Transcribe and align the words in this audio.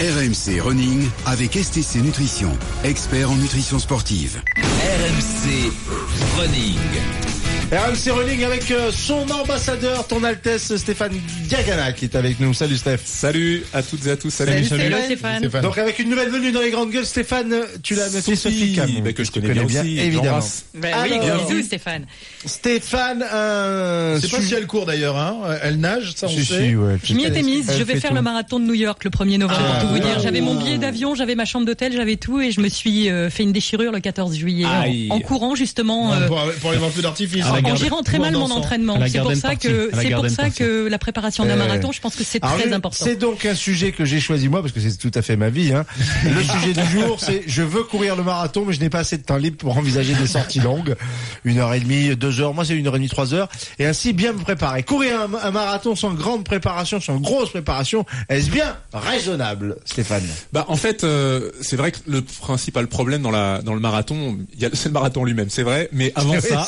RMC 0.00 0.62
Running 0.62 1.10
avec 1.26 1.52
STC 1.52 1.96
Nutrition, 1.96 2.56
expert 2.84 3.30
en 3.30 3.36
nutrition 3.36 3.78
sportive. 3.78 4.40
RMC 4.56 5.70
Running. 6.38 7.29
RMC 7.72 8.10
Running 8.10 8.42
avec 8.42 8.68
euh, 8.72 8.90
son 8.90 9.30
ambassadeur, 9.30 10.04
ton 10.08 10.24
Altesse 10.24 10.74
Stéphane 10.76 11.12
Diagana 11.44 11.92
qui 11.92 12.06
est 12.06 12.16
avec 12.16 12.40
nous. 12.40 12.52
Salut 12.52 12.76
Steph. 12.76 12.98
Salut 13.04 13.62
à 13.72 13.84
toutes 13.84 14.04
et 14.08 14.10
à 14.10 14.16
tous. 14.16 14.30
Salut, 14.30 14.64
Salut, 14.64 14.92
Stéphane. 15.04 15.48
Donc 15.62 15.78
avec 15.78 16.00
une 16.00 16.10
nouvelle 16.10 16.30
venue 16.30 16.50
dans 16.50 16.62
les 16.62 16.72
grandes 16.72 16.90
gueules, 16.90 17.06
Stéphane, 17.06 17.54
tu 17.84 17.94
l'as 17.94 18.06
noté 18.08 18.34
Sophie, 18.34 18.36
Sophie, 18.36 18.72
Camon, 18.74 19.00
bah, 19.04 19.12
que 19.12 19.22
je 19.22 19.30
connais 19.30 19.50
bien 19.50 19.64
aussi, 19.64 20.00
évidemment. 20.00 20.40
Bah 20.74 20.88
oui, 21.04 21.12
Alors- 21.22 21.46
bisous 21.48 21.62
Stéphane. 21.62 22.06
Stéphane, 22.44 23.22
un 23.22 24.16
Je 24.16 24.26
sais 24.26 24.36
pas 24.36 24.42
si 24.42 24.54
elle 24.54 24.66
court 24.66 24.86
d'ailleurs, 24.86 25.16
hein. 25.16 25.36
Elle 25.62 25.78
nage, 25.78 26.14
ça 26.16 26.26
on 26.26 26.30
Si, 26.30 26.44
sait. 26.44 26.70
si, 26.70 26.74
ouais, 26.76 26.96
Je 27.04 27.14
m'y 27.14 27.24
étais 27.24 27.42
mise, 27.42 27.70
je 27.78 27.84
vais 27.84 28.00
faire 28.00 28.10
tout. 28.10 28.16
le 28.16 28.22
marathon 28.22 28.58
de 28.58 28.64
New 28.64 28.74
York 28.74 29.04
le 29.04 29.10
1er 29.10 29.38
novembre 29.38 29.60
Ah, 29.64 29.78
pour 29.78 29.88
tout 29.90 29.94
vous 29.94 30.00
dire. 30.00 30.18
J'avais 30.18 30.40
mon 30.40 30.56
billet 30.56 30.78
d'avion, 30.78 31.14
j'avais 31.14 31.36
ma 31.36 31.44
chambre 31.44 31.66
d'hôtel, 31.66 31.92
j'avais 31.92 32.16
tout 32.16 32.40
et 32.40 32.50
je 32.50 32.60
me 32.60 32.68
suis 32.68 33.08
euh, 33.08 33.30
fait 33.30 33.44
une 33.44 33.52
déchirure 33.52 33.92
le 33.92 34.00
14 34.00 34.34
juillet 34.36 34.66
en- 35.10 35.20
courant 35.20 35.54
justement. 35.54 36.12
euh, 36.14 36.26
Pour, 36.60 36.72
les 36.72 36.78
feux 36.90 37.02
d'artifice. 37.02 37.44
En, 37.64 37.70
en 37.72 37.76
gérant 37.76 38.02
très 38.02 38.18
mal 38.18 38.32
mon 38.34 38.50
entraînement. 38.50 38.98
C'est 39.08 39.20
pour 39.20 39.34
ça 39.34 39.56
que 39.56 39.90
c'est 39.94 40.10
pour 40.10 40.28
ça 40.28 40.50
que 40.50 40.88
la 40.88 40.98
préparation 40.98 41.44
d'un 41.44 41.50
Euh, 41.54 41.56
marathon, 41.56 41.92
je 41.92 42.00
pense 42.00 42.16
que 42.16 42.24
c'est 42.24 42.40
très 42.40 42.72
important. 42.72 43.04
C'est 43.04 43.16
donc 43.16 43.44
un 43.44 43.54
sujet 43.54 43.92
que 43.92 44.04
j'ai 44.04 44.20
choisi 44.20 44.48
moi 44.48 44.62
parce 44.62 44.72
que 44.72 44.80
c'est 44.80 44.96
tout 44.96 45.10
à 45.14 45.22
fait 45.22 45.36
ma 45.36 45.50
vie. 45.50 45.72
Hein. 45.72 45.84
Le 46.24 46.42
sujet 46.42 46.72
du 46.72 46.86
jour, 46.90 47.18
c'est 47.20 47.42
je 47.46 47.62
veux 47.62 47.82
courir 47.82 48.16
le 48.16 48.22
marathon, 48.22 48.64
mais 48.66 48.72
je 48.72 48.80
n'ai 48.80 48.90
pas 48.90 49.00
assez 49.00 49.16
de 49.18 49.22
temps 49.22 49.36
libre 49.36 49.56
pour 49.58 49.76
envisager 49.76 50.14
des 50.14 50.26
sorties 50.26 50.60
longues, 50.60 50.96
une 51.44 51.58
heure 51.58 51.74
et 51.74 51.80
demie, 51.80 52.16
deux 52.16 52.40
heures. 52.40 52.54
Moi, 52.54 52.64
c'est 52.64 52.74
une 52.74 52.86
heure 52.86 52.94
et 52.94 52.98
demie, 52.98 53.08
trois 53.08 53.34
heures, 53.34 53.48
et 53.78 53.86
ainsi 53.86 54.12
bien 54.12 54.32
me 54.32 54.38
préparer. 54.38 54.82
Courir 54.82 55.20
un, 55.20 55.46
un 55.46 55.50
marathon 55.50 55.94
sans 55.96 56.14
grande 56.14 56.44
préparation, 56.44 57.00
sans 57.00 57.16
grosse 57.18 57.50
préparation, 57.50 58.04
est-ce 58.28 58.50
bien 58.50 58.76
raisonnable, 58.92 59.76
Stéphane? 59.84 60.22
Bah 60.52 60.64
en 60.68 60.76
fait, 60.76 61.04
euh, 61.04 61.50
c'est 61.60 61.76
vrai 61.76 61.92
que 61.92 61.98
le 62.06 62.22
principal 62.22 62.86
problème 62.86 63.22
dans 63.22 63.30
la 63.30 63.60
dans 63.62 63.74
le 63.74 63.80
marathon, 63.80 64.38
il 64.54 64.60
y 64.62 64.66
a 64.66 64.70
c'est 64.72 64.88
le 64.88 64.92
marathon 64.92 65.24
lui-même, 65.24 65.50
c'est 65.50 65.62
vrai. 65.62 65.88
Mais 65.92 66.12
avant 66.14 66.30
Oui, 66.34 66.40
ça, 66.40 66.66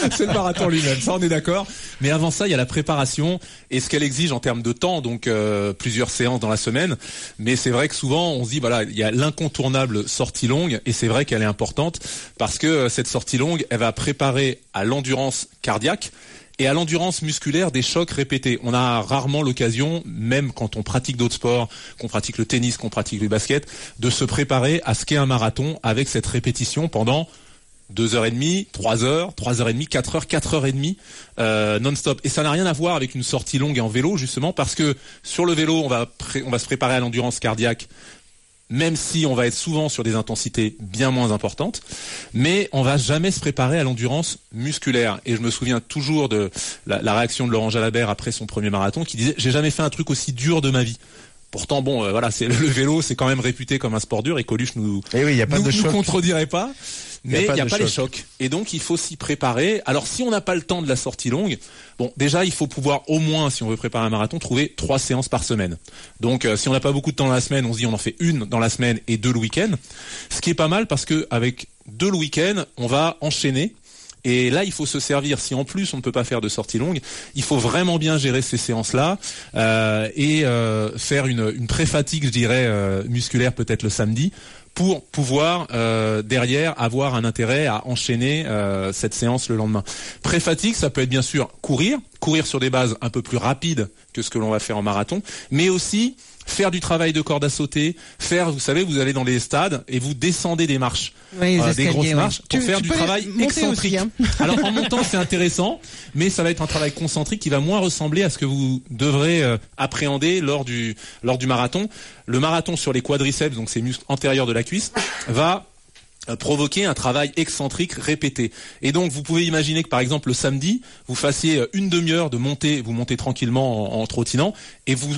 c'est 0.16 0.26
le 0.26 0.32
marathon 0.32 0.68
lui-même. 0.68 1.00
Ça, 1.00 1.14
on 1.14 1.20
est 1.20 1.28
d'accord. 1.28 1.66
Mais 2.00 2.10
avant 2.10 2.30
ça, 2.30 2.46
il 2.46 2.50
y 2.50 2.54
a 2.54 2.56
la 2.56 2.66
préparation 2.66 3.40
et 3.70 3.80
ce 3.80 3.88
qu'elle 3.88 4.02
exige 4.02 4.32
en 4.32 4.40
termes 4.40 4.62
de 4.62 4.72
temps, 4.72 5.00
donc 5.00 5.26
euh, 5.26 5.72
plusieurs 5.72 6.10
séances 6.10 6.40
dans 6.40 6.48
la 6.48 6.56
semaine. 6.56 6.96
Mais 7.38 7.56
c'est 7.56 7.70
vrai 7.70 7.88
que 7.88 7.94
souvent, 7.94 8.32
on 8.32 8.44
se 8.44 8.50
dit 8.50 8.60
voilà, 8.60 8.82
il 8.84 8.96
y 8.96 9.02
a 9.02 9.10
l'incontournable 9.10 10.08
sortie 10.08 10.46
longue 10.46 10.80
et 10.86 10.92
c'est 10.92 11.08
vrai 11.08 11.24
qu'elle 11.24 11.42
est 11.42 11.46
importante 11.46 12.00
parce 12.38 12.58
que 12.58 12.66
euh, 12.66 12.88
cette 12.88 13.08
sortie 13.08 13.38
longue, 13.38 13.66
elle 13.70 13.78
va 13.78 13.92
préparer 13.92 14.60
à 14.74 14.84
l'endurance 14.84 15.48
cardiaque 15.62 16.12
et 16.60 16.66
à 16.66 16.74
l'endurance 16.74 17.22
musculaire 17.22 17.72
des 17.72 17.80
chocs 17.80 18.10
répétés. 18.10 18.60
On 18.62 18.74
a 18.74 19.00
rarement 19.00 19.42
l'occasion, 19.42 20.02
même 20.04 20.52
quand 20.52 20.76
on 20.76 20.82
pratique 20.82 21.16
d'autres 21.16 21.36
sports, 21.36 21.70
qu'on 21.98 22.08
pratique 22.08 22.36
le 22.36 22.44
tennis, 22.44 22.76
qu'on 22.76 22.90
pratique 22.90 23.22
le 23.22 23.28
basket, 23.28 23.66
de 23.98 24.10
se 24.10 24.24
préparer 24.24 24.82
à 24.84 24.92
ce 24.92 25.06
qu'est 25.06 25.16
un 25.16 25.24
marathon 25.24 25.80
avec 25.82 26.06
cette 26.08 26.26
répétition 26.26 26.88
pendant 26.88 27.26
deux 27.90 28.14
heures 28.14 28.26
et 28.26 28.30
demie, 28.30 28.66
trois 28.72 29.04
heures, 29.04 29.34
trois 29.34 29.60
heures 29.60 29.68
et 29.68 29.72
demie, 29.72 29.86
quatre 29.86 30.16
heures, 30.16 30.26
quatre 30.26 30.54
heures 30.54 30.66
et 30.66 30.72
demie, 30.72 30.96
euh, 31.38 31.78
non-stop. 31.78 32.20
Et 32.24 32.28
ça 32.28 32.42
n'a 32.42 32.50
rien 32.50 32.66
à 32.66 32.72
voir 32.72 32.96
avec 32.96 33.14
une 33.14 33.22
sortie 33.22 33.58
longue 33.58 33.78
en 33.80 33.88
vélo, 33.88 34.16
justement, 34.16 34.52
parce 34.52 34.74
que 34.74 34.96
sur 35.22 35.44
le 35.44 35.52
vélo, 35.52 35.82
on 35.84 35.88
va, 35.88 36.10
on 36.44 36.50
va 36.50 36.58
se 36.58 36.66
préparer 36.66 36.94
à 36.94 37.00
l'endurance 37.00 37.40
cardiaque, 37.40 37.88
même 38.68 38.94
si 38.94 39.26
on 39.26 39.34
va 39.34 39.46
être 39.46 39.54
souvent 39.54 39.88
sur 39.88 40.04
des 40.04 40.14
intensités 40.14 40.76
bien 40.80 41.10
moins 41.10 41.32
importantes, 41.32 41.80
mais 42.32 42.68
on 42.72 42.82
va 42.82 42.96
jamais 42.96 43.32
se 43.32 43.40
préparer 43.40 43.80
à 43.80 43.82
l'endurance 43.82 44.38
musculaire. 44.52 45.20
Et 45.26 45.34
je 45.34 45.40
me 45.40 45.50
souviens 45.50 45.80
toujours 45.80 46.28
de 46.28 46.50
la 46.86 47.14
réaction 47.14 47.48
de 47.48 47.52
Laurent 47.52 47.70
Jalabert 47.70 48.08
après 48.10 48.30
son 48.30 48.46
premier 48.46 48.70
marathon, 48.70 49.04
qui 49.04 49.16
disait 49.16 49.34
j'ai 49.36 49.50
jamais 49.50 49.70
fait 49.70 49.82
un 49.82 49.90
truc 49.90 50.08
aussi 50.08 50.32
dur 50.32 50.60
de 50.60 50.70
ma 50.70 50.84
vie. 50.84 50.98
Pourtant, 51.50 51.82
bon, 51.82 52.04
euh, 52.04 52.10
voilà, 52.12 52.30
c'est 52.30 52.46
le 52.46 52.54
vélo, 52.54 53.02
c'est 53.02 53.16
quand 53.16 53.26
même 53.26 53.40
réputé 53.40 53.78
comme 53.78 53.94
un 53.94 54.00
sport 54.00 54.22
dur, 54.22 54.38
et 54.38 54.44
Coluche 54.44 54.76
nous 54.76 55.00
Eh 55.14 55.24
oui, 55.24 55.32
il 55.32 55.36
n'y 55.36 55.42
a 55.42 55.46
pas 55.46 55.56
nous, 55.58 55.64
de 55.64 55.72
nous 55.72 55.82
choc. 55.82 55.90
contredirait 55.90 56.46
pas. 56.46 56.70
Il 57.24 57.32
y 57.32 57.34
a 57.34 57.38
Mais 57.38 57.44
il 57.44 57.46
pas 57.48 57.54
n'y 57.56 57.60
a 57.60 57.66
pas 57.66 57.76
les 57.78 57.86
choc. 57.88 58.14
chocs. 58.14 58.24
Et 58.38 58.48
donc, 58.48 58.72
il 58.72 58.80
faut 58.80 58.96
s'y 58.96 59.16
préparer. 59.16 59.82
Alors, 59.84 60.06
si 60.06 60.22
on 60.22 60.30
n'a 60.30 60.40
pas 60.40 60.54
le 60.54 60.62
temps 60.62 60.80
de 60.80 60.88
la 60.88 60.96
sortie 60.96 61.28
longue, 61.28 61.58
bon, 61.98 62.10
déjà, 62.16 62.44
il 62.46 62.52
faut 62.52 62.66
pouvoir 62.66 63.02
au 63.10 63.18
moins, 63.18 63.50
si 63.50 63.62
on 63.62 63.68
veut 63.68 63.76
préparer 63.76 64.06
un 64.06 64.10
marathon, 64.10 64.38
trouver 64.38 64.72
trois 64.74 64.98
séances 64.98 65.28
par 65.28 65.44
semaine. 65.44 65.76
Donc, 66.20 66.44
euh, 66.46 66.56
si 66.56 66.68
on 66.68 66.72
n'a 66.72 66.80
pas 66.80 66.92
beaucoup 66.92 67.10
de 67.10 67.16
temps 67.16 67.26
dans 67.26 67.32
la 67.32 67.40
semaine, 67.42 67.66
on 67.66 67.72
se 67.74 67.78
dit 67.78 67.86
on 67.86 67.92
en 67.92 67.98
fait 67.98 68.14
une 68.20 68.46
dans 68.46 68.58
la 68.58 68.70
semaine 68.70 69.00
et 69.06 69.16
deux 69.18 69.32
le 69.32 69.38
week-end. 69.38 69.70
Ce 70.30 70.40
qui 70.40 70.50
est 70.50 70.54
pas 70.54 70.68
mal 70.68 70.86
parce 70.86 71.04
que 71.04 71.26
avec 71.30 71.66
deux 71.88 72.10
le 72.10 72.16
week-end, 72.16 72.64
on 72.78 72.86
va 72.86 73.18
enchaîner. 73.20 73.74
Et 74.24 74.50
là, 74.50 74.64
il 74.64 74.72
faut 74.72 74.86
se 74.86 75.00
servir. 75.00 75.38
Si 75.38 75.54
en 75.54 75.64
plus 75.64 75.92
on 75.94 75.98
ne 75.98 76.02
peut 76.02 76.12
pas 76.12 76.24
faire 76.24 76.40
de 76.40 76.48
sortie 76.48 76.78
longue, 76.78 77.00
il 77.34 77.42
faut 77.42 77.58
vraiment 77.58 77.98
bien 77.98 78.18
gérer 78.18 78.42
ces 78.42 78.56
séances-là 78.56 79.18
euh, 79.54 80.08
et 80.14 80.44
euh, 80.44 80.96
faire 80.98 81.26
une, 81.26 81.52
une 81.56 81.66
pré-fatigue, 81.66 82.24
je 82.24 82.30
dirais, 82.30 82.64
euh, 82.66 83.02
musculaire 83.08 83.52
peut-être 83.52 83.82
le 83.82 83.90
samedi, 83.90 84.32
pour 84.74 85.04
pouvoir 85.04 85.66
euh, 85.72 86.22
derrière 86.22 86.80
avoir 86.80 87.14
un 87.14 87.24
intérêt 87.24 87.66
à 87.66 87.86
enchaîner 87.86 88.46
euh, 88.46 88.92
cette 88.92 89.14
séance 89.14 89.48
le 89.48 89.56
lendemain. 89.56 89.82
Pré-fatigue, 90.22 90.74
ça 90.74 90.90
peut 90.90 91.02
être 91.02 91.08
bien 91.08 91.22
sûr 91.22 91.50
courir, 91.60 91.98
courir 92.20 92.46
sur 92.46 92.60
des 92.60 92.70
bases 92.70 92.96
un 93.00 93.10
peu 93.10 93.22
plus 93.22 93.36
rapides 93.36 93.88
que 94.12 94.22
ce 94.22 94.30
que 94.30 94.38
l'on 94.38 94.50
va 94.50 94.58
faire 94.58 94.76
en 94.76 94.82
marathon, 94.82 95.22
mais 95.50 95.68
aussi 95.68 96.16
faire 96.50 96.70
du 96.70 96.80
travail 96.80 97.12
de 97.12 97.20
corde 97.22 97.44
à 97.44 97.48
sauter, 97.50 97.96
faire, 98.18 98.50
vous 98.50 98.58
savez, 98.60 98.82
vous 98.82 98.98
allez 98.98 99.12
dans 99.12 99.24
les 99.24 99.38
stades 99.38 99.84
et 99.88 99.98
vous 99.98 100.14
descendez 100.14 100.66
des 100.66 100.78
marches, 100.78 101.12
Oui, 101.40 101.58
euh, 101.60 101.72
des 101.74 101.86
grosses 101.86 102.12
marches, 102.12 102.38
pour 102.40 102.48
Tu- 102.48 102.60
faire 102.60 102.78
tu 102.78 102.82
du 102.84 102.88
travail 102.90 103.28
excentrique. 103.40 103.94
aussi, 103.94 103.98
hein. 103.98 104.10
Alors 104.40 104.62
en 104.64 104.72
montant, 104.72 105.02
c'est 105.02 105.16
intéressant, 105.16 105.80
mais 106.14 106.28
ça 106.30 106.42
va 106.42 106.50
être 106.50 106.62
un 106.62 106.66
travail 106.66 106.92
concentrique 106.92 107.40
qui 107.40 107.48
va 107.50 107.60
moins 107.60 107.78
ressembler 107.78 108.22
à 108.22 108.30
ce 108.30 108.38
que 108.38 108.44
vous 108.46 108.82
devrez 108.90 109.42
euh, 109.42 109.56
appréhender 109.76 110.40
lors 110.40 110.64
du 110.64 110.96
lors 111.22 111.38
du 111.38 111.46
marathon. 111.46 111.88
Le 112.26 112.40
marathon 112.40 112.76
sur 112.76 112.92
les 112.92 113.00
quadriceps, 113.00 113.56
donc 113.56 113.70
ces 113.70 113.82
muscles 113.82 114.04
antérieurs 114.08 114.46
de 114.46 114.52
la 114.52 114.62
cuisse, 114.62 114.92
va 115.28 115.66
euh, 116.28 116.36
provoquer 116.36 116.84
un 116.84 116.94
travail 116.94 117.32
excentrique 117.36 117.92
répété. 117.94 118.52
Et 118.82 118.92
donc 118.92 119.10
vous 119.12 119.22
pouvez 119.22 119.44
imaginer 119.46 119.82
que 119.82 119.88
par 119.88 120.00
exemple 120.00 120.28
le 120.28 120.34
samedi, 120.34 120.82
vous 121.08 121.14
fassiez 121.14 121.64
une 121.72 121.88
demi-heure 121.88 122.28
de 122.30 122.36
montée, 122.36 122.82
vous 122.82 122.92
montez 122.92 123.16
tranquillement 123.16 123.96
en, 123.98 124.02
en 124.02 124.06
trottinant, 124.06 124.52
et 124.86 124.94
vous 124.94 125.14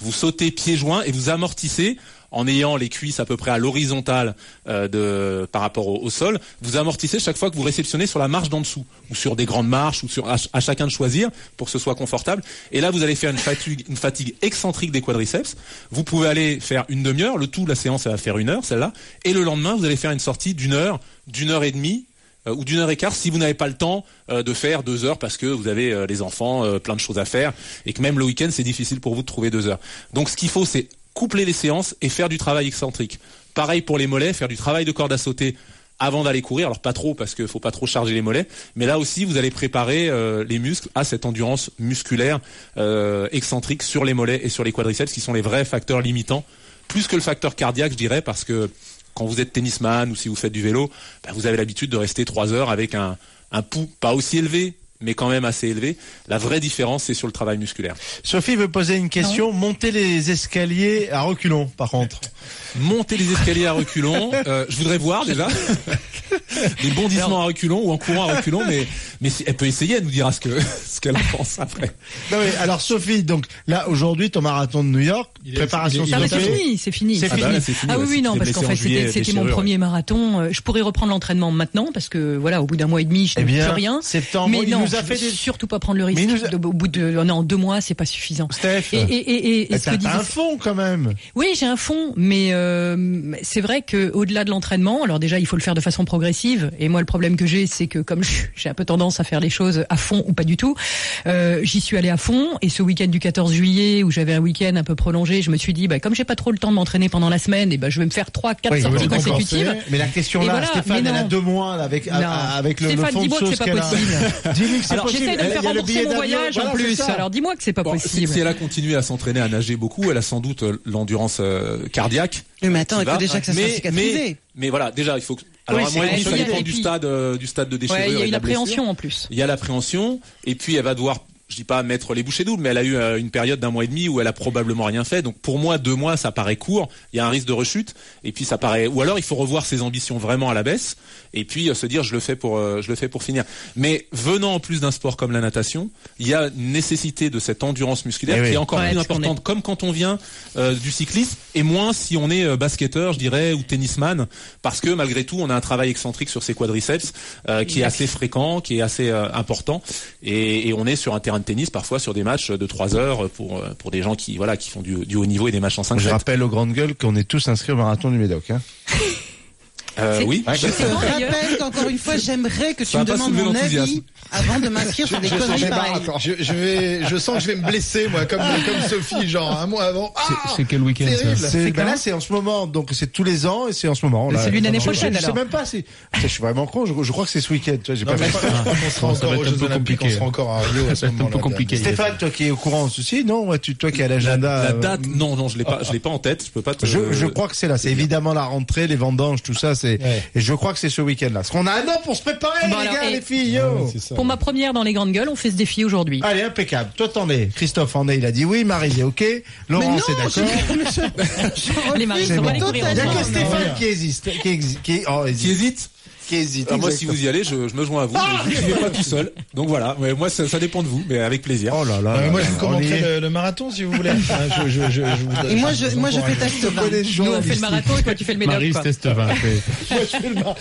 vous 0.00 0.12
sautez 0.12 0.50
pieds 0.50 0.76
joints 0.76 1.02
et 1.02 1.12
vous 1.12 1.28
amortissez 1.28 1.96
en 2.32 2.46
ayant 2.46 2.76
les 2.76 2.88
cuisses 2.88 3.18
à 3.18 3.24
peu 3.24 3.36
près 3.36 3.50
à 3.50 3.58
l'horizontale 3.58 4.36
euh, 4.68 5.46
par 5.48 5.62
rapport 5.62 5.88
au, 5.88 6.10
sol, 6.10 6.38
vous 6.62 6.76
amortissez 6.76 7.18
chaque 7.18 7.36
fois 7.36 7.50
que 7.50 7.56
vous 7.56 7.62
réceptionnez 7.64 8.06
sur 8.06 8.20
la 8.20 8.28
marche 8.28 8.48
d'en 8.48 8.60
dessous 8.60 8.84
ou 9.10 9.16
sur 9.16 9.34
des 9.34 9.46
grandes 9.46 9.66
marches 9.66 10.04
ou 10.04 10.08
sur 10.08 10.28
à, 10.28 10.38
ch- 10.38 10.48
à 10.52 10.60
chacun 10.60 10.86
de 10.86 10.92
choisir 10.92 11.28
pour 11.56 11.66
que 11.66 11.72
ce 11.72 11.80
soit 11.80 11.96
confortable. 11.96 12.42
Et 12.70 12.80
là, 12.80 12.92
vous 12.92 13.02
allez 13.02 13.16
faire 13.16 13.32
une 13.32 13.38
fatigue, 13.38 13.84
une 13.88 13.96
fatigue 13.96 14.36
excentrique 14.42 14.92
des 14.92 15.00
quadriceps. 15.00 15.56
Vous 15.90 16.04
pouvez 16.04 16.28
aller 16.28 16.60
faire 16.60 16.84
une 16.88 17.02
demi-heure, 17.02 17.36
le 17.36 17.48
tout 17.48 17.66
la 17.66 17.74
séance 17.74 18.06
va 18.06 18.16
faire 18.16 18.38
une 18.38 18.48
heure, 18.48 18.64
celle-là, 18.64 18.92
et 19.24 19.32
le 19.32 19.42
lendemain 19.42 19.74
vous 19.74 19.84
allez 19.84 19.96
faire 19.96 20.12
une 20.12 20.20
sortie 20.20 20.54
d'une 20.54 20.72
heure, 20.72 21.00
d'une 21.26 21.50
heure 21.50 21.64
et 21.64 21.72
demie 21.72 22.06
euh, 22.46 22.54
ou 22.54 22.64
d'une 22.64 22.78
heure 22.78 22.90
et 22.90 22.96
quart 22.96 23.14
si 23.14 23.28
vous 23.28 23.38
n'avez 23.38 23.54
pas 23.54 23.68
le 23.68 23.74
temps 23.74 24.04
euh, 24.30 24.42
de 24.42 24.54
faire 24.54 24.82
deux 24.82 25.04
heures 25.04 25.18
parce 25.18 25.36
que 25.36 25.44
vous 25.44 25.68
avez 25.68 25.92
euh, 25.92 26.06
les 26.06 26.22
enfants, 26.22 26.78
plein 26.78 26.94
de 26.94 27.00
choses 27.00 27.18
à 27.18 27.24
faire 27.24 27.52
et 27.84 27.92
que 27.92 28.00
même 28.00 28.18
le 28.18 28.24
week-end 28.24 28.48
c'est 28.50 28.62
difficile 28.62 29.00
pour 29.00 29.14
vous 29.14 29.22
de 29.22 29.26
trouver 29.26 29.50
deux 29.50 29.66
heures. 29.66 29.78
Donc 30.14 30.28
ce 30.28 30.36
qu'il 30.36 30.48
faut 30.48 30.64
c'est 30.64 30.88
coupler 31.12 31.44
les 31.44 31.52
séances 31.52 31.94
et 32.00 32.08
faire 32.08 32.28
du 32.28 32.38
travail 32.38 32.66
excentrique. 32.66 33.18
Pareil 33.54 33.82
pour 33.82 33.98
les 33.98 34.06
mollets, 34.06 34.32
faire 34.32 34.48
du 34.48 34.56
travail 34.56 34.84
de 34.84 34.92
corde 34.92 35.12
à 35.12 35.18
sauter 35.18 35.56
avant 35.98 36.24
d'aller 36.24 36.40
courir. 36.40 36.68
Alors 36.68 36.78
pas 36.78 36.94
trop 36.94 37.14
parce 37.14 37.34
qu'il 37.34 37.46
faut 37.46 37.60
pas 37.60 37.72
trop 37.72 37.86
charger 37.86 38.14
les 38.14 38.22
mollets, 38.22 38.46
mais 38.74 38.86
là 38.86 38.98
aussi 38.98 39.26
vous 39.26 39.36
allez 39.36 39.50
préparer 39.50 40.10
les 40.46 40.58
muscles 40.58 40.88
à 40.94 41.04
cette 41.04 41.26
endurance 41.26 41.70
musculaire 41.78 42.40
excentrique 43.32 43.82
sur 43.82 44.04
les 44.04 44.14
mollets 44.14 44.40
et 44.42 44.48
sur 44.48 44.64
les 44.64 44.72
quadriceps 44.72 45.12
qui 45.12 45.20
sont 45.20 45.34
les 45.34 45.42
vrais 45.42 45.64
facteurs 45.64 46.00
limitants, 46.00 46.44
plus 46.88 47.06
que 47.06 47.16
le 47.16 47.22
facteur 47.22 47.54
cardiaque 47.54 47.92
je 47.92 47.98
dirais 47.98 48.22
parce 48.22 48.44
que 48.44 48.70
quand 49.14 49.26
vous 49.26 49.40
êtes 49.40 49.52
tennisman 49.52 50.10
ou 50.10 50.16
si 50.16 50.28
vous 50.28 50.36
faites 50.36 50.52
du 50.52 50.62
vélo, 50.62 50.90
bah, 51.24 51.30
vous 51.34 51.46
avez 51.46 51.56
l'habitude 51.56 51.90
de 51.90 51.96
rester 51.96 52.24
trois 52.24 52.52
heures 52.52 52.70
avec 52.70 52.94
un, 52.94 53.16
un 53.52 53.62
pouls 53.62 53.90
pas 54.00 54.14
aussi 54.14 54.38
élevé, 54.38 54.74
mais 55.00 55.14
quand 55.14 55.28
même 55.28 55.44
assez 55.44 55.68
élevé. 55.68 55.96
La 56.28 56.38
vraie 56.38 56.60
différence, 56.60 57.04
c'est 57.04 57.14
sur 57.14 57.26
le 57.26 57.32
travail 57.32 57.58
musculaire. 57.58 57.94
Sophie 58.22 58.56
veut 58.56 58.68
poser 58.68 58.96
une 58.96 59.08
question. 59.08 59.52
Monter 59.52 59.90
les 59.90 60.30
escaliers 60.30 61.10
à 61.10 61.22
reculons, 61.22 61.66
par 61.76 61.90
contre. 61.90 62.20
Monter 62.76 63.16
les 63.16 63.32
escaliers 63.32 63.66
à 63.66 63.72
reculons, 63.72 64.30
euh, 64.46 64.66
je 64.68 64.76
voudrais 64.76 64.98
voir 64.98 65.24
déjà 65.24 65.48
des 66.82 66.90
bondissements 66.90 67.40
à 67.40 67.44
reculons 67.44 67.80
ou 67.84 67.90
en 67.92 67.98
courant 67.98 68.28
à 68.28 68.36
reculons, 68.36 68.62
mais 68.68 68.86
mais 69.20 69.30
elle 69.46 69.56
peut 69.56 69.66
essayer, 69.66 69.96
elle 69.96 70.04
nous 70.04 70.10
dira 70.10 70.32
ce 70.32 70.40
que 70.40 70.48
ce 70.86 71.00
qu'elle 71.00 71.16
en 71.16 71.36
pense 71.36 71.58
après. 71.58 71.92
Non, 72.32 72.38
mais 72.38 72.54
alors 72.60 72.80
Sophie, 72.80 73.22
donc 73.22 73.44
là 73.66 73.88
aujourd'hui 73.88 74.30
ton 74.30 74.40
marathon 74.42 74.82
de 74.84 74.88
New 74.88 74.98
York, 75.00 75.30
Il 75.44 75.54
préparation 75.54 76.04
est 76.04 76.28
c'est 76.28 76.40
fini, 76.40 76.78
c'est 76.78 76.92
fini. 76.92 77.16
C'est 77.16 77.26
Ah 77.26 77.28
bah 77.30 77.36
fini. 77.36 77.52
là, 77.52 77.60
c'est 77.60 77.72
fini, 77.72 77.92
Ah 77.94 77.98
oui, 77.98 78.06
oui, 78.08 78.22
non, 78.22 78.36
parce 78.36 78.52
qu'en 78.52 78.62
fait, 78.62 78.76
c'était 78.76 79.10
c'était 79.12 79.32
mon 79.32 79.46
premier 79.46 79.78
marathon. 79.78 80.40
Euh, 80.40 80.48
Je 80.50 80.60
pourrais 80.62 80.80
reprendre 80.80 81.10
l'entraînement 81.12 81.50
maintenant 81.50 81.88
parce 81.92 82.08
que 82.08 82.36
voilà, 82.36 82.62
au 82.62 82.66
bout 82.66 82.76
d'un 82.76 82.86
mois 82.86 83.00
et 83.00 83.04
demi, 83.04 83.26
je 83.26 83.34
Eh 83.36 83.40
n'ai 83.40 83.46
plus 83.46 83.54
bien, 83.54 83.72
rien. 83.72 84.00
septembre, 84.02 84.48
Mais 84.50 84.60
il 84.64 84.70
non, 84.70 84.80
nous 84.80 84.94
a 84.94 85.00
je 85.00 85.04
fait 85.06 85.14
des... 85.18 85.30
surtout 85.30 85.66
pas 85.66 85.78
prendre 85.78 85.98
le 85.98 86.04
risque. 86.04 86.22
Nous 86.28 86.44
a- 86.44 86.48
de- 86.48 86.56
au 86.56 86.72
bout 86.72 86.88
de 86.88 87.16
oh 87.18 87.24
non, 87.24 87.42
deux 87.42 87.56
mois, 87.56 87.80
c'est 87.80 87.94
pas 87.94 88.04
suffisant. 88.06 88.48
Steph, 88.50 88.84
Et, 88.92 88.98
et, 89.00 89.72
et, 89.74 89.78
ce 89.78 89.90
que 89.90 89.96
disait 89.96 90.08
un 90.10 90.20
fond 90.20 90.58
quand 90.58 90.74
même. 90.74 91.14
Oui, 91.34 91.48
j'ai 91.58 91.66
un 91.66 91.76
fond, 91.76 92.12
mais 92.16 92.50
euh, 92.52 93.34
c'est 93.42 93.60
vrai 93.60 93.82
que 93.82 94.10
au-delà 94.12 94.44
de 94.44 94.50
l'entraînement, 94.50 95.04
alors 95.04 95.18
déjà 95.18 95.38
il 95.38 95.46
faut 95.46 95.56
le 95.56 95.62
faire 95.62 95.74
de 95.74 95.80
façon 95.80 96.04
progressive. 96.04 96.39
Et 96.78 96.88
moi, 96.88 97.00
le 97.00 97.06
problème 97.06 97.36
que 97.36 97.46
j'ai, 97.46 97.66
c'est 97.66 97.86
que 97.86 97.98
comme 97.98 98.22
j'ai 98.54 98.68
un 98.68 98.74
peu 98.74 98.84
tendance 98.84 99.20
à 99.20 99.24
faire 99.24 99.40
les 99.40 99.50
choses 99.50 99.84
à 99.88 99.96
fond 99.96 100.24
ou 100.26 100.32
pas 100.32 100.44
du 100.44 100.56
tout. 100.56 100.74
Euh, 101.26 101.60
J'y 101.62 101.80
suis 101.80 101.96
allée 101.96 102.08
à 102.10 102.16
fond 102.16 102.48
et 102.62 102.68
ce 102.68 102.82
week-end 102.82 103.06
du 103.08 103.18
14 103.20 103.52
juillet 103.52 104.02
où 104.02 104.10
j'avais 104.10 104.32
un 104.34 104.40
week-end 104.40 104.74
un 104.76 104.82
peu 104.84 104.94
prolongé, 104.94 105.42
je 105.42 105.50
me 105.50 105.56
suis 105.56 105.72
dit, 105.74 105.88
bah, 105.88 106.00
comme 106.00 106.14
j'ai 106.14 106.24
pas 106.24 106.36
trop 106.36 106.50
le 106.52 106.58
temps 106.58 106.70
de 106.70 106.74
m'entraîner 106.74 107.08
pendant 107.08 107.28
la 107.28 107.38
semaine, 107.38 107.72
et 107.72 107.76
ben 107.76 107.90
je 107.90 107.98
vais 108.00 108.06
me 108.06 108.10
faire 108.10 108.30
trois, 108.30 108.54
quatre 108.54 108.72
Oui, 108.74 108.82
sorties 108.82 109.08
consécutives. 109.08 109.74
Mais 109.90 109.98
la 109.98 110.06
question 110.06 110.42
Et 110.42 110.46
là, 110.46 110.52
voilà, 110.52 110.66
Stéphane, 110.68 111.06
elle 111.06 111.14
a 111.14 111.22
deux 111.24 111.40
mois 111.40 111.76
là, 111.76 111.84
avec, 111.84 112.06
Non. 112.06 112.12
avec 112.14 112.80
le, 112.80 112.86
le 112.88 112.92
Stéphane, 112.94 113.12
fond 113.12 113.18
de 113.18 113.22
dis-moi 113.24 113.38
que 113.40 113.46
sauce 113.46 113.54
c'est 113.54 113.58
pas 113.58 113.64
qu'elle 113.64 113.78
a. 113.78 113.82
possible. 113.82 114.12
Dis-lui 114.54 114.78
que 114.80 114.84
c'est 114.86 114.92
Alors 114.92 115.04
possible. 115.06 115.24
j'essaie 115.26 115.36
de 115.36 115.42
me 115.42 115.50
faire 115.50 115.62
le 115.62 115.68
rembourser 115.68 115.94
mon 115.94 116.02
d'avion, 116.02 116.14
voyage 116.16 116.54
voilà, 116.54 116.70
en 116.70 116.76
c'est 116.76 116.82
plus. 116.84 116.94
ça. 116.96 117.12
Alors 117.12 117.30
dis-moi 117.30 117.56
que 117.56 117.62
c'est 117.62 117.72
pas 117.72 117.82
Bon, 117.82 117.92
possible. 117.92 118.28
si 118.28 118.40
elle 118.40 118.46
a 118.46 118.54
continué 118.54 118.96
à 118.96 119.02
s'entraîner, 119.02 119.40
à 119.40 119.48
nager 119.48 119.76
beaucoup, 119.76 120.10
elle 120.10 120.16
a 120.16 120.22
sans 120.22 120.40
doute 120.40 120.62
euh, 120.62 120.80
l'endurance 120.86 121.38
euh, 121.40 121.86
cardiaque. 121.88 122.44
Mais 122.62 122.80
attends, 122.80 123.00
il 123.00 123.08
faut 123.08 123.16
déjà 123.16 123.40
que 123.40 123.46
ça 123.46 123.52
soit 123.52 123.62
mais, 123.62 123.70
cicatrisé. 123.74 124.14
mais, 124.24 124.36
mais 124.56 124.70
voilà, 124.70 124.90
déjà, 124.90 125.16
il 125.16 125.22
faut 125.22 125.34
que. 125.36 125.42
Alors, 125.66 125.82
Oui, 125.94 126.00
à 126.04 126.08
demi, 126.10 126.22
ça 126.22 126.30
dépend 126.36 126.56
du 126.58 126.64
puis- 126.64 126.80
stade, 126.80 127.04
euh, 127.04 127.36
du 127.36 127.46
stade 127.46 127.68
de 127.68 127.76
déchirure. 127.76 128.00
Ouais, 128.02 128.08
il 128.08 128.12
y 128.12 128.16
a 128.16 128.18
blessure. 128.18 128.32
l'appréhension 128.32 128.90
en 128.90 128.94
plus. 128.94 129.28
Il 129.30 129.38
y 129.38 129.42
a 129.42 129.46
l'appréhension, 129.46 130.20
et 130.44 130.54
puis 130.54 130.76
elle 130.76 130.84
va 130.84 130.94
devoir, 130.94 131.18
je 131.50 131.56
dis 131.56 131.64
pas 131.64 131.82
mettre 131.82 132.14
les 132.14 132.22
bouchées 132.22 132.44
doubles, 132.44 132.62
mais 132.62 132.70
elle 132.70 132.78
a 132.78 132.84
eu 132.84 132.96
euh, 132.96 133.18
une 133.18 133.30
période 133.30 133.60
d'un 133.60 133.70
mois 133.70 133.84
et 133.84 133.88
demi 133.88 134.08
où 134.08 134.20
elle 134.20 134.26
a 134.26 134.32
probablement 134.32 134.84
rien 134.84 135.04
fait. 135.04 135.20
Donc 135.20 135.36
pour 135.38 135.58
moi, 135.58 135.76
deux 135.78 135.94
mois, 135.96 136.16
ça 136.16 136.32
paraît 136.32 136.56
court. 136.56 136.88
Il 137.12 137.16
y 137.16 137.20
a 137.20 137.26
un 137.26 137.30
risque 137.30 137.46
de 137.46 137.52
rechute, 137.52 137.94
et 138.24 138.32
puis 138.32 138.44
ça 138.44 138.56
paraît. 138.56 138.86
Ou 138.86 139.02
alors 139.02 139.18
il 139.18 139.24
faut 139.24 139.34
revoir 139.34 139.66
ses 139.66 139.82
ambitions 139.82 140.16
vraiment 140.16 140.48
à 140.48 140.54
la 140.54 140.62
baisse, 140.62 140.96
et 141.34 141.44
puis 141.44 141.68
euh, 141.68 141.74
se 141.74 141.86
dire 141.86 142.02
je 142.02 142.12
le 142.14 142.20
fais 142.20 142.36
pour, 142.36 142.56
euh, 142.56 142.80
je 142.82 142.88
le 142.88 142.94
fais 142.94 143.08
pour 143.08 143.22
finir. 143.22 143.44
Mais 143.76 144.06
venant 144.12 144.54
en 144.54 144.60
plus 144.60 144.80
d'un 144.80 144.90
sport 144.92 145.16
comme 145.16 145.32
la 145.32 145.40
natation, 145.40 145.90
il 146.18 146.28
y 146.28 146.34
a 146.34 146.46
une 146.56 146.72
nécessité 146.72 147.30
de 147.30 147.38
cette 147.38 147.62
endurance 147.64 148.04
musculaire 148.06 148.36
Eh 148.38 148.42
qui 148.42 148.48
oui. 148.50 148.54
est 148.54 148.58
encore 148.58 148.78
Ouais, 148.78 148.90
plus 148.90 148.98
importante, 148.98 149.42
comme 149.42 149.60
quand 149.62 149.82
on 149.82 149.90
vient 149.90 150.18
euh, 150.56 150.74
du 150.74 150.90
cyclisme, 150.92 151.36
et 151.54 151.62
moins 151.64 151.92
si 151.92 152.16
on 152.16 152.30
est 152.30 152.44
euh, 152.44 152.56
basketteur, 152.56 153.12
je 153.12 153.18
dirais, 153.18 153.52
ou 153.52 153.62
tennisman, 153.62 154.26
parce 154.62 154.80
que 154.80 154.90
malgré 154.90 155.24
tout, 155.24 155.36
on 155.40 155.50
a 155.50 155.54
un 155.54 155.60
travail 155.60 155.90
excentrique 155.90 156.28
sur 156.30 156.42
ses 156.42 156.54
quadriceps 156.54 157.12
euh, 157.48 157.64
qui 157.64 157.80
est 157.80 157.84
assez 157.84 158.06
fréquent, 158.06 158.60
qui 158.60 158.78
est 158.78 158.82
assez 158.82 159.08
euh, 159.10 159.30
important, 159.32 159.82
et, 160.22 160.68
et 160.68 160.72
on 160.72 160.86
est 160.86 160.96
sur 160.96 161.14
un 161.14 161.20
terrain 161.20 161.39
de 161.40 161.44
tennis 161.44 161.70
parfois 161.70 161.98
sur 161.98 162.14
des 162.14 162.22
matchs 162.22 162.50
de 162.50 162.66
3 162.66 162.96
heures 162.96 163.28
pour 163.30 163.58
euh, 163.58 163.74
pour 163.78 163.90
des 163.90 164.02
gens 164.02 164.14
qui 164.14 164.36
voilà 164.36 164.56
qui 164.56 164.70
font 164.70 164.82
du, 164.82 165.04
du 165.06 165.16
haut 165.16 165.26
niveau 165.26 165.48
et 165.48 165.52
des 165.52 165.60
matchs 165.60 165.78
en 165.78 165.82
5 165.82 165.98
Je 165.98 166.08
rappelle 166.08 166.42
aux 166.42 166.48
grandes 166.48 166.72
gueules 166.72 166.94
qu'on 166.94 167.16
est 167.16 167.24
tous 167.24 167.48
inscrits 167.48 167.72
au 167.72 167.76
marathon 167.76 168.10
du 168.10 168.18
Médoc. 168.18 168.50
Hein. 168.50 168.60
euh, 170.02 170.22
oui. 170.26 170.44
Je 170.54 170.66
te 170.66 170.72
C'est 170.72 170.84
bon, 170.84 170.98
d'ailleurs. 171.00 171.30
rappelle 171.32 171.58
qu'encore 171.58 171.88
une 171.88 171.98
fois, 171.98 172.16
j'aimerais 172.16 172.74
que 172.74 172.84
tu 172.84 172.96
me 172.96 173.04
demandes 173.04 173.32
mon 173.34 173.54
avis 173.54 174.02
avant 174.32 174.58
de 174.60 174.68
m'inscrire 174.68 175.06
sur 175.08 175.20
des 175.20 175.28
Je 175.28 175.34
conneries 175.36 175.60
sens, 175.60 175.70
pareilles. 175.70 176.02
je, 176.18 176.32
je 176.42 176.52
vais, 176.52 177.04
je 177.06 177.16
sens 177.16 177.36
que 177.36 177.40
je 177.42 177.46
vais 177.48 177.56
me 177.56 177.66
blesser, 177.66 178.08
moi, 178.08 178.26
comme, 178.26 178.40
comme 178.40 178.80
Sophie, 178.88 179.28
genre 179.28 179.58
un 179.60 179.66
mois 179.66 179.84
avant. 179.84 180.12
Ah 180.16 180.34
C'est 180.56 180.64
quel 180.64 180.82
week-end 180.82 181.06
C'est 181.08 181.36
C'est 181.36 181.70
ben 181.72 181.84
là 181.84 181.96
c'est 181.96 182.12
en 182.12 182.20
ce 182.20 182.32
moment, 182.32 182.66
donc 182.66 182.90
c'est 182.92 183.12
tous 183.12 183.24
les 183.24 183.46
ans 183.46 183.68
et 183.68 183.72
c'est 183.72 183.88
en 183.88 183.94
ce 183.94 184.04
moment. 184.06 184.30
C'est 184.36 184.50
l'une 184.50 184.66
année 184.66 184.78
prochaine, 184.78 185.12
Je, 185.14 185.20
je 185.20 185.24
sais 185.24 185.32
même 185.32 185.48
pas 185.48 185.64
si. 185.64 185.84
Je 186.20 186.26
suis 186.26 186.40
vraiment 186.42 186.66
con. 186.66 186.86
Je, 186.86 186.92
je 187.02 187.12
crois 187.12 187.24
que 187.24 187.30
c'est 187.30 187.40
ce 187.40 187.52
week-end. 187.52 187.76
Tu 187.82 187.92
vois, 187.92 187.94
j'ai 187.96 188.04
Non, 188.04 188.12
pas 188.12 188.70
qu'on 188.70 188.90
sera 188.90 189.08
encore 189.08 189.38
aux 189.38 189.44
Jeux 189.44 189.62
Olympiques, 189.62 190.00
on 190.04 190.08
sera 190.10 190.24
encore 190.26 190.50
à 190.50 190.60
Rio 190.60 190.88
à 190.90 190.94
ce 190.94 191.06
moment-là. 191.10 191.38
compliqué. 191.38 191.76
Stéphane, 191.76 192.16
toi 192.18 192.30
qui 192.30 192.44
es 192.46 192.50
au 192.50 192.56
courant 192.56 192.84
aussi, 192.84 193.24
non 193.24 193.48
ouais, 193.48 193.58
tu, 193.58 193.74
Toi 193.74 193.90
qui 193.90 194.02
as 194.02 194.08
l'agenda. 194.08 194.48
La, 194.56 194.62
la 194.64 194.70
euh, 194.70 194.80
date, 194.80 195.00
non, 195.06 195.34
non, 195.36 195.48
je 195.48 195.58
l'ai 195.58 195.64
pas, 195.64 195.80
je 195.82 195.92
l'ai 195.92 195.98
pas 195.98 196.10
en 196.10 196.18
tête. 196.18 196.44
Je 196.46 196.50
peux 196.50 196.62
pas 196.62 196.74
te. 196.74 196.86
Je, 196.86 197.12
je 197.12 197.26
crois 197.26 197.48
que 197.48 197.56
c'est 197.56 197.66
là. 197.68 197.76
C'est 197.78 197.90
évidemment 197.90 198.32
la 198.32 198.44
rentrée, 198.44 198.86
les 198.86 198.96
vendanges, 198.96 199.42
tout 199.42 199.54
ça. 199.54 199.74
C'est 199.74 199.89
Ouais. 199.98 200.22
et 200.34 200.40
je 200.40 200.54
crois 200.54 200.72
que 200.72 200.78
c'est 200.78 200.88
ce 200.90 201.00
week-end-là. 201.02 201.40
Parce 201.40 201.50
qu'on 201.50 201.66
a 201.66 201.72
un 201.72 201.88
an 201.88 202.00
pour 202.04 202.14
se 202.16 202.22
préparer, 202.22 202.68
Bon, 202.68 202.76
les 202.80 202.88
alors, 202.88 202.94
gars, 202.94 203.04
et- 203.08 203.12
les 203.14 203.20
filles. 203.20 203.54
Yo. 203.54 203.90
Ça. 203.98 204.14
Pour 204.14 204.24
ma 204.24 204.36
première 204.36 204.72
dans 204.72 204.82
les 204.82 204.92
grandes 204.92 205.12
gueules, 205.12 205.28
on 205.28 205.36
fait 205.36 205.50
ce 205.50 205.56
défi 205.56 205.84
aujourd'hui. 205.84 206.20
Allez, 206.22 206.42
impeccable. 206.42 206.90
Toi, 206.96 207.08
t'en 207.08 207.28
es. 207.30 207.48
Christophe 207.54 207.96
en 207.96 208.08
est. 208.08 208.16
Il 208.18 208.26
a 208.26 208.32
dit 208.32 208.44
oui. 208.44 208.64
Marie 208.64 209.00
est 209.00 209.02
ok. 209.02 209.24
Laurent, 209.68 209.96
c'est 210.04 210.16
d'accord. 210.16 211.96
Les 211.96 212.06
maris 212.06 212.26
sont 212.26 212.42
pas 212.42 212.52
les 212.52 212.58
totalement. 212.60 212.66
courir 212.66 212.86
Il 212.92 212.96
y 212.96 213.00
a 213.00 213.04
que 213.06 213.24
Stéphane 213.24 213.74
qui 213.76 213.84
hésite, 213.84 214.22
qui, 214.42 214.48
exi- 214.48 214.76
qui, 214.82 215.00
oh, 215.08 215.24
Qui 215.26 215.50
hésite? 215.50 215.90
Qui 216.30 216.36
hésite. 216.36 216.68
Ah, 216.70 216.76
Moi, 216.76 216.90
si 216.92 217.04
vous 217.06 217.24
y 217.24 217.28
allez, 217.28 217.42
je, 217.44 217.68
je 217.68 217.74
me 217.74 217.84
joins 217.84 218.04
à 218.04 218.06
vous. 218.06 218.14
mais 218.46 218.54
Je 218.54 218.60
ne 218.62 218.66
vais 218.68 218.80
pas 218.80 218.90
tout 218.90 219.02
seul. 219.02 219.32
Donc 219.54 219.68
voilà. 219.68 219.96
Mais 220.00 220.14
moi, 220.14 220.30
ça, 220.30 220.46
ça 220.48 220.58
dépend 220.60 220.82
de 220.82 220.88
vous, 220.88 221.02
mais 221.08 221.18
avec 221.18 221.42
plaisir. 221.42 221.74
Oh 221.76 221.84
là 221.84 222.00
là. 222.00 222.20
Là 222.20 222.30
moi, 222.30 222.40
je 222.42 222.50
vous 222.50 222.56
commenterai 222.58 223.00
le, 223.00 223.20
le 223.20 223.30
marathon 223.30 223.70
si 223.70 223.82
vous 223.82 223.92
voulez. 223.92 224.10
Hein, 224.10 224.16
je, 224.66 224.68
je, 224.68 224.82
je, 224.90 224.90
je 224.90 225.00
vous- 225.00 225.48
Et 225.50 225.56
moi, 225.56 225.72
je, 225.72 225.94
moi, 225.96 226.10
je 226.10 226.20
fais 226.20 226.34
test 226.36 226.64
20. 226.64 226.82
Connais 226.82 227.02
les 227.02 227.08
Nous, 227.18 227.26
on 227.32 227.42
fait 227.42 227.54
le 227.56 227.60
marathon 227.60 227.96
et 227.98 228.02
toi, 228.02 228.14
tu 228.14 228.24
fais 228.24 228.32
le 228.34 228.38
médoc. 228.38 228.54
Marie 228.54 228.72
teste 228.72 229.06
20. 229.06 229.14
Moi, 229.26 229.34
je 229.90 230.16
fais 230.18 230.28
le 230.28 230.34
mar- 230.36 230.54